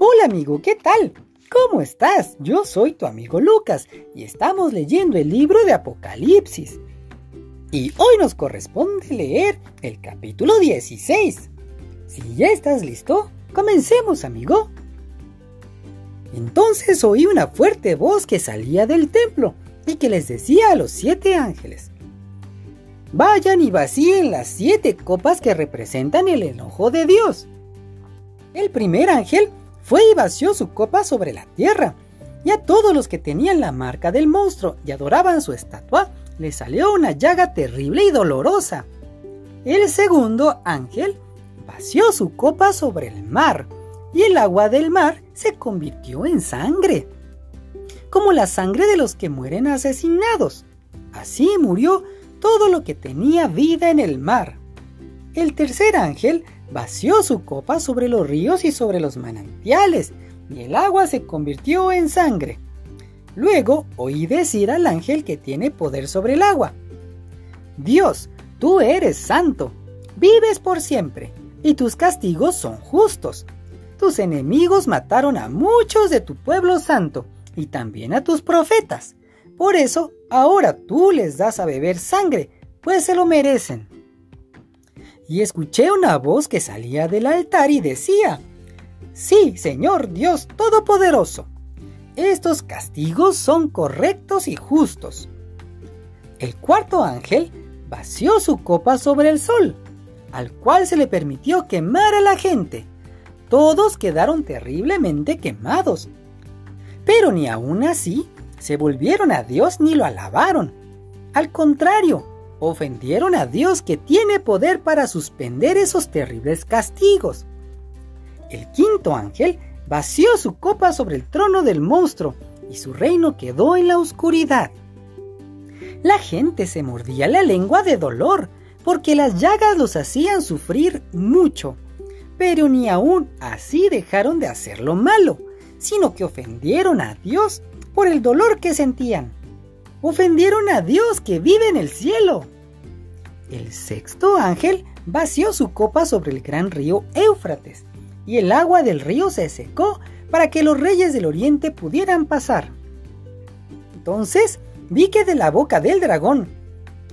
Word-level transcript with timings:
Hola 0.00 0.26
amigo, 0.26 0.62
¿qué 0.62 0.76
tal? 0.76 1.12
¿Cómo 1.50 1.82
estás? 1.82 2.36
Yo 2.38 2.64
soy 2.64 2.92
tu 2.92 3.04
amigo 3.04 3.40
Lucas 3.40 3.88
y 4.14 4.22
estamos 4.22 4.72
leyendo 4.72 5.18
el 5.18 5.28
libro 5.28 5.64
de 5.64 5.72
Apocalipsis. 5.72 6.78
Y 7.72 7.90
hoy 7.96 8.16
nos 8.20 8.36
corresponde 8.36 9.08
leer 9.08 9.58
el 9.82 10.00
capítulo 10.00 10.60
16. 10.60 11.50
Si 12.06 12.36
ya 12.36 12.46
estás 12.46 12.84
listo, 12.84 13.32
comencemos 13.52 14.24
amigo. 14.24 14.70
Entonces 16.32 17.02
oí 17.02 17.26
una 17.26 17.48
fuerte 17.48 17.96
voz 17.96 18.24
que 18.24 18.38
salía 18.38 18.86
del 18.86 19.08
templo 19.08 19.54
y 19.84 19.96
que 19.96 20.08
les 20.08 20.28
decía 20.28 20.70
a 20.70 20.76
los 20.76 20.92
siete 20.92 21.34
ángeles, 21.34 21.90
Vayan 23.12 23.60
y 23.62 23.72
vacíen 23.72 24.30
las 24.30 24.46
siete 24.46 24.94
copas 24.94 25.40
que 25.40 25.54
representan 25.54 26.28
el 26.28 26.44
enojo 26.44 26.92
de 26.92 27.04
Dios. 27.04 27.48
El 28.54 28.70
primer 28.70 29.10
ángel 29.10 29.50
fue 29.88 30.02
y 30.10 30.14
vació 30.14 30.52
su 30.52 30.74
copa 30.74 31.02
sobre 31.02 31.32
la 31.32 31.46
tierra, 31.56 31.94
y 32.44 32.50
a 32.50 32.60
todos 32.60 32.92
los 32.92 33.08
que 33.08 33.16
tenían 33.16 33.58
la 33.58 33.72
marca 33.72 34.12
del 34.12 34.26
monstruo 34.26 34.76
y 34.84 34.90
adoraban 34.92 35.40
su 35.40 35.54
estatua, 35.54 36.10
le 36.38 36.52
salió 36.52 36.92
una 36.92 37.12
llaga 37.12 37.54
terrible 37.54 38.04
y 38.04 38.10
dolorosa. 38.10 38.84
El 39.64 39.88
segundo 39.88 40.60
ángel 40.66 41.16
vació 41.66 42.12
su 42.12 42.36
copa 42.36 42.74
sobre 42.74 43.08
el 43.08 43.22
mar, 43.22 43.66
y 44.12 44.24
el 44.24 44.36
agua 44.36 44.68
del 44.68 44.90
mar 44.90 45.22
se 45.32 45.54
convirtió 45.54 46.26
en 46.26 46.42
sangre, 46.42 47.08
como 48.10 48.32
la 48.32 48.46
sangre 48.46 48.86
de 48.86 48.98
los 48.98 49.14
que 49.14 49.30
mueren 49.30 49.66
asesinados. 49.66 50.66
Así 51.14 51.48
murió 51.58 52.04
todo 52.40 52.68
lo 52.68 52.84
que 52.84 52.94
tenía 52.94 53.48
vida 53.48 53.88
en 53.88 54.00
el 54.00 54.18
mar. 54.18 54.58
El 55.32 55.54
tercer 55.54 55.96
ángel 55.96 56.44
vació 56.70 57.22
su 57.22 57.44
copa 57.44 57.80
sobre 57.80 58.08
los 58.08 58.26
ríos 58.26 58.64
y 58.64 58.72
sobre 58.72 59.00
los 59.00 59.16
manantiales, 59.16 60.12
y 60.50 60.62
el 60.62 60.74
agua 60.74 61.06
se 61.06 61.22
convirtió 61.22 61.92
en 61.92 62.08
sangre. 62.08 62.58
Luego 63.34 63.86
oí 63.96 64.26
decir 64.26 64.70
al 64.70 64.86
ángel 64.86 65.24
que 65.24 65.36
tiene 65.36 65.70
poder 65.70 66.08
sobre 66.08 66.34
el 66.34 66.42
agua, 66.42 66.72
Dios, 67.76 68.28
tú 68.58 68.80
eres 68.80 69.16
santo, 69.16 69.72
vives 70.16 70.58
por 70.58 70.80
siempre, 70.80 71.32
y 71.62 71.74
tus 71.74 71.94
castigos 71.94 72.56
son 72.56 72.76
justos. 72.76 73.46
Tus 73.98 74.18
enemigos 74.18 74.88
mataron 74.88 75.36
a 75.36 75.48
muchos 75.48 76.10
de 76.10 76.20
tu 76.20 76.34
pueblo 76.34 76.78
santo, 76.80 77.26
y 77.54 77.66
también 77.66 78.14
a 78.14 78.24
tus 78.24 78.42
profetas. 78.42 79.16
Por 79.56 79.76
eso, 79.76 80.12
ahora 80.30 80.76
tú 80.76 81.10
les 81.12 81.36
das 81.36 81.58
a 81.60 81.66
beber 81.66 81.98
sangre, 81.98 82.50
pues 82.80 83.04
se 83.04 83.14
lo 83.14 83.26
merecen 83.26 83.97
y 85.28 85.42
escuché 85.42 85.92
una 85.92 86.16
voz 86.16 86.48
que 86.48 86.58
salía 86.58 87.06
del 87.06 87.26
altar 87.26 87.70
y 87.70 87.80
decía, 87.80 88.40
Sí, 89.12 89.56
Señor 89.58 90.12
Dios 90.12 90.48
Todopoderoso, 90.56 91.46
estos 92.16 92.62
castigos 92.62 93.36
son 93.36 93.68
correctos 93.68 94.48
y 94.48 94.56
justos. 94.56 95.28
El 96.38 96.56
cuarto 96.56 97.04
ángel 97.04 97.52
vació 97.88 98.40
su 98.40 98.62
copa 98.62 98.96
sobre 98.96 99.28
el 99.28 99.38
sol, 99.38 99.76
al 100.32 100.52
cual 100.52 100.86
se 100.86 100.96
le 100.96 101.06
permitió 101.06 101.68
quemar 101.68 102.14
a 102.14 102.20
la 102.20 102.36
gente. 102.36 102.86
Todos 103.48 103.98
quedaron 103.98 104.44
terriblemente 104.44 105.38
quemados. 105.38 106.08
Pero 107.04 107.32
ni 107.32 107.48
aun 107.48 107.84
así 107.84 108.28
se 108.58 108.76
volvieron 108.76 109.32
a 109.32 109.42
Dios 109.42 109.80
ni 109.80 109.94
lo 109.94 110.04
alabaron. 110.04 110.72
Al 111.34 111.52
contrario, 111.52 112.24
ofendieron 112.60 113.34
a 113.34 113.46
Dios 113.46 113.82
que 113.82 113.96
tiene 113.96 114.40
poder 114.40 114.80
para 114.80 115.06
suspender 115.06 115.76
esos 115.76 116.10
terribles 116.10 116.64
castigos. 116.64 117.46
El 118.50 118.70
quinto 118.72 119.14
ángel 119.14 119.58
vació 119.86 120.36
su 120.36 120.56
copa 120.58 120.92
sobre 120.92 121.16
el 121.16 121.28
trono 121.28 121.62
del 121.62 121.80
monstruo 121.80 122.34
y 122.70 122.76
su 122.76 122.92
reino 122.92 123.36
quedó 123.36 123.76
en 123.76 123.88
la 123.88 123.98
oscuridad. 123.98 124.70
La 126.02 126.18
gente 126.18 126.66
se 126.66 126.82
mordía 126.82 127.28
la 127.28 127.42
lengua 127.42 127.82
de 127.82 127.96
dolor 127.96 128.48
porque 128.84 129.14
las 129.14 129.40
llagas 129.40 129.76
los 129.76 129.96
hacían 129.96 130.42
sufrir 130.42 131.02
mucho, 131.12 131.76
pero 132.36 132.68
ni 132.68 132.88
aún 132.88 133.28
así 133.40 133.88
dejaron 133.88 134.38
de 134.38 134.46
hacer 134.46 134.80
lo 134.80 134.94
malo, 134.94 135.38
sino 135.78 136.14
que 136.14 136.24
ofendieron 136.24 137.00
a 137.00 137.14
Dios 137.14 137.62
por 137.94 138.06
el 138.06 138.22
dolor 138.22 138.60
que 138.60 138.74
sentían 138.74 139.32
ofendieron 140.00 140.68
a 140.68 140.80
Dios 140.80 141.20
que 141.20 141.38
vive 141.38 141.68
en 141.68 141.76
el 141.76 141.88
cielo. 141.88 142.44
El 143.50 143.72
sexto 143.72 144.36
ángel 144.36 144.84
vació 145.06 145.52
su 145.52 145.72
copa 145.72 146.04
sobre 146.04 146.32
el 146.32 146.40
gran 146.40 146.70
río 146.70 147.04
Éufrates, 147.14 147.84
y 148.26 148.36
el 148.36 148.52
agua 148.52 148.82
del 148.82 149.00
río 149.00 149.30
se 149.30 149.48
secó 149.48 150.00
para 150.30 150.50
que 150.50 150.62
los 150.62 150.78
reyes 150.78 151.12
del 151.12 151.24
oriente 151.24 151.70
pudieran 151.70 152.26
pasar. 152.26 152.70
Entonces 153.94 154.60
vi 154.90 155.08
que 155.08 155.24
de 155.24 155.34
la 155.34 155.50
boca 155.50 155.80
del 155.80 156.00
dragón, 156.00 156.48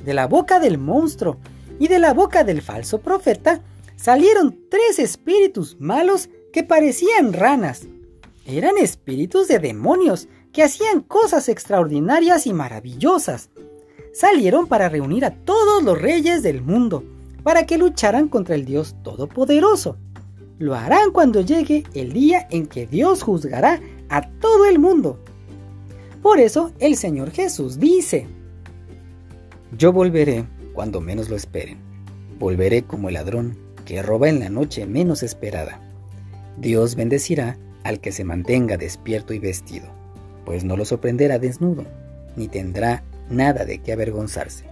de 0.03 0.13
la 0.13 0.27
boca 0.27 0.59
del 0.59 0.77
monstruo 0.77 1.37
y 1.79 1.87
de 1.87 1.99
la 1.99 2.13
boca 2.13 2.43
del 2.43 2.61
falso 2.61 2.99
profeta 2.99 3.61
salieron 3.95 4.59
tres 4.69 4.99
espíritus 4.99 5.77
malos 5.79 6.29
que 6.53 6.63
parecían 6.63 7.33
ranas. 7.33 7.87
Eran 8.45 8.77
espíritus 8.77 9.47
de 9.47 9.59
demonios 9.59 10.27
que 10.55 10.63
hacían 10.63 11.01
cosas 11.01 11.49
extraordinarias 11.49 12.47
y 12.47 12.53
maravillosas. 12.53 13.49
Salieron 14.13 14.67
para 14.67 14.87
reunir 14.87 15.25
a 15.25 15.31
todos 15.31 15.83
los 15.83 16.01
reyes 16.01 16.43
del 16.43 16.61
mundo, 16.61 17.03
para 17.43 17.65
que 17.65 17.77
lucharan 17.77 18.29
contra 18.29 18.55
el 18.55 18.63
Dios 18.63 18.95
Todopoderoso. 19.03 19.97
Lo 20.57 20.73
harán 20.73 21.11
cuando 21.11 21.41
llegue 21.41 21.83
el 21.93 22.13
día 22.13 22.47
en 22.51 22.67
que 22.67 22.87
Dios 22.87 23.21
juzgará 23.21 23.81
a 24.07 24.29
todo 24.39 24.65
el 24.65 24.79
mundo. 24.79 25.19
Por 26.21 26.39
eso 26.39 26.71
el 26.79 26.95
Señor 26.95 27.31
Jesús 27.31 27.77
dice, 27.77 28.25
Yo 29.77 29.91
volveré 29.91 30.47
cuando 30.73 31.01
menos 31.01 31.27
lo 31.27 31.35
esperen. 31.35 31.79
Volveré 32.39 32.83
como 32.83 33.09
el 33.09 33.15
ladrón 33.15 33.57
que 33.83 34.01
roba 34.01 34.29
en 34.29 34.39
la 34.39 34.47
noche 34.47 34.85
menos 34.85 35.21
esperada. 35.21 35.81
Dios 36.57 36.95
bendecirá 36.95 37.57
al 37.83 37.99
que 37.99 38.13
se 38.13 38.23
mantenga 38.23 38.77
despierto 38.77 39.33
y 39.33 39.39
vestido 39.39 40.04
pues 40.45 40.63
no 40.63 40.77
lo 40.77 40.85
sorprenderá 40.85 41.39
desnudo, 41.39 41.85
ni 42.35 42.47
tendrá 42.47 43.03
nada 43.29 43.65
de 43.65 43.79
qué 43.79 43.93
avergonzarse. 43.93 44.65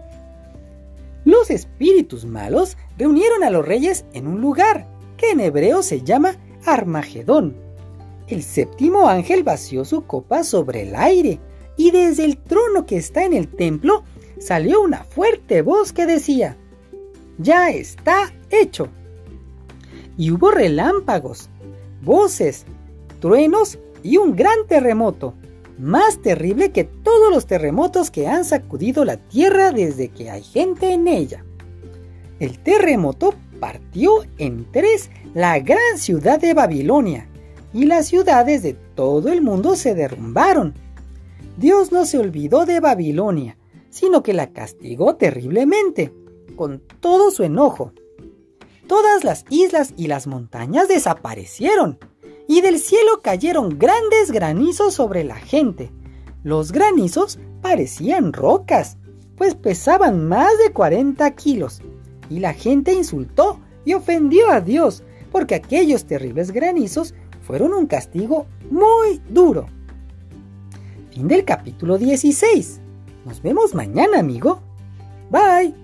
Los 1.26 1.50
espíritus 1.50 2.26
malos 2.26 2.78
reunieron 2.98 3.44
a 3.44 3.50
los 3.50 3.66
reyes 3.66 4.06
en 4.14 4.28
un 4.28 4.42
lugar 4.42 4.88
que 5.18 5.32
en 5.32 5.40
hebreo 5.40 5.82
se 5.82 6.02
llama 6.02 6.36
Armagedón. 6.66 7.56
El 8.28 8.44
séptimo 8.44 9.08
ángel 9.08 9.44
vació 9.44 9.86
su 9.86 10.06
copa 10.06 10.44
sobre 10.44 10.84
el 10.84 10.96
aire 10.96 11.40
y 11.78 11.92
desde 11.92 12.26
el 12.26 12.38
trono 12.38 12.86
que 12.86 12.98
está 12.98 13.24
en 13.24 13.34
el 13.34 13.48
templo 13.48 14.04
salió 14.40 14.82
una 14.82 15.04
fuerte 15.04 15.62
voz 15.62 15.94
que 15.94 16.06
decía, 16.06 16.58
Ya 17.38 17.70
está 17.70 18.34
hecho. 18.50 18.90
Y 20.18 20.32
hubo 20.32 20.52
relámpagos, 20.52 21.50
voces, 22.02 22.66
truenos 23.20 23.80
y 24.04 24.18
un 24.18 24.36
gran 24.36 24.68
terremoto 24.68 25.34
más 25.78 26.22
terrible 26.22 26.72
que 26.72 26.84
todos 26.84 27.32
los 27.32 27.46
terremotos 27.46 28.12
que 28.12 28.28
han 28.28 28.46
sacudido 28.46 29.06
la 29.06 29.18
tierra 29.18 29.72
desde 29.72 30.10
que 30.10 30.30
hay 30.30 30.44
gente 30.44 30.94
en 30.94 31.08
ella. 31.08 31.44
El 32.40 32.60
terremoto 32.60 33.34
partió 33.60 34.24
en 34.38 34.70
tres 34.72 35.10
la 35.34 35.60
gran 35.60 35.98
ciudad 35.98 36.40
de 36.40 36.54
Babilonia 36.54 37.30
y 37.74 37.86
las 37.86 38.08
ciudades 38.08 38.62
de 38.62 38.74
todo 38.74 39.32
el 39.32 39.42
mundo 39.42 39.76
se 39.76 39.96
derrumbaron. 39.96 40.74
Dios 41.58 41.92
no 41.92 42.06
se 42.06 42.18
olvidó 42.18 42.66
de 42.66 42.80
Babilonia, 42.80 43.58
sino 43.90 44.24
que 44.24 44.34
la 44.34 44.52
castigó 44.52 45.16
terriblemente, 45.16 46.14
con 46.56 46.82
todo 47.00 47.32
su 47.32 47.44
enojo. 47.44 47.94
Todas 48.88 49.24
las 49.24 49.46
islas 49.50 49.94
y 49.98 50.08
las 50.08 50.28
montañas 50.28 50.88
desaparecieron 50.88 51.98
y 52.48 52.62
del 52.62 52.80
cielo 52.80 53.22
cayeron 53.22 53.78
grandes 53.78 54.32
granizos 54.32 54.94
sobre 54.94 55.24
la 55.24 55.36
gente. 55.36 55.92
Los 56.44 56.72
granizos 56.72 57.40
parecían 57.62 58.34
rocas, 58.34 58.98
pues 59.38 59.56
pesaban 59.56 60.28
más 60.28 60.58
de 60.64 60.72
40 60.72 61.30
kilos, 61.32 61.82
y 62.30 62.40
la 62.40 62.54
gente 62.54 62.94
insultó 62.94 63.60
y 63.86 63.94
ofendió 63.94 64.52
a 64.52 64.62
Dios, 64.62 65.04
porque 65.32 65.56
aquellos 65.56 66.06
terribles 66.06 66.52
granizos 66.52 67.14
fueron 67.42 67.74
un 67.74 67.88
castigo 67.88 68.46
muy 68.70 69.22
duro. 69.30 69.68
Fin 71.12 71.28
del 71.28 71.46
capítulo 71.46 71.98
16. 71.98 72.82
Nos 73.26 73.42
vemos 73.42 73.74
mañana, 73.74 74.20
amigo. 74.20 74.62
Bye. 75.30 75.83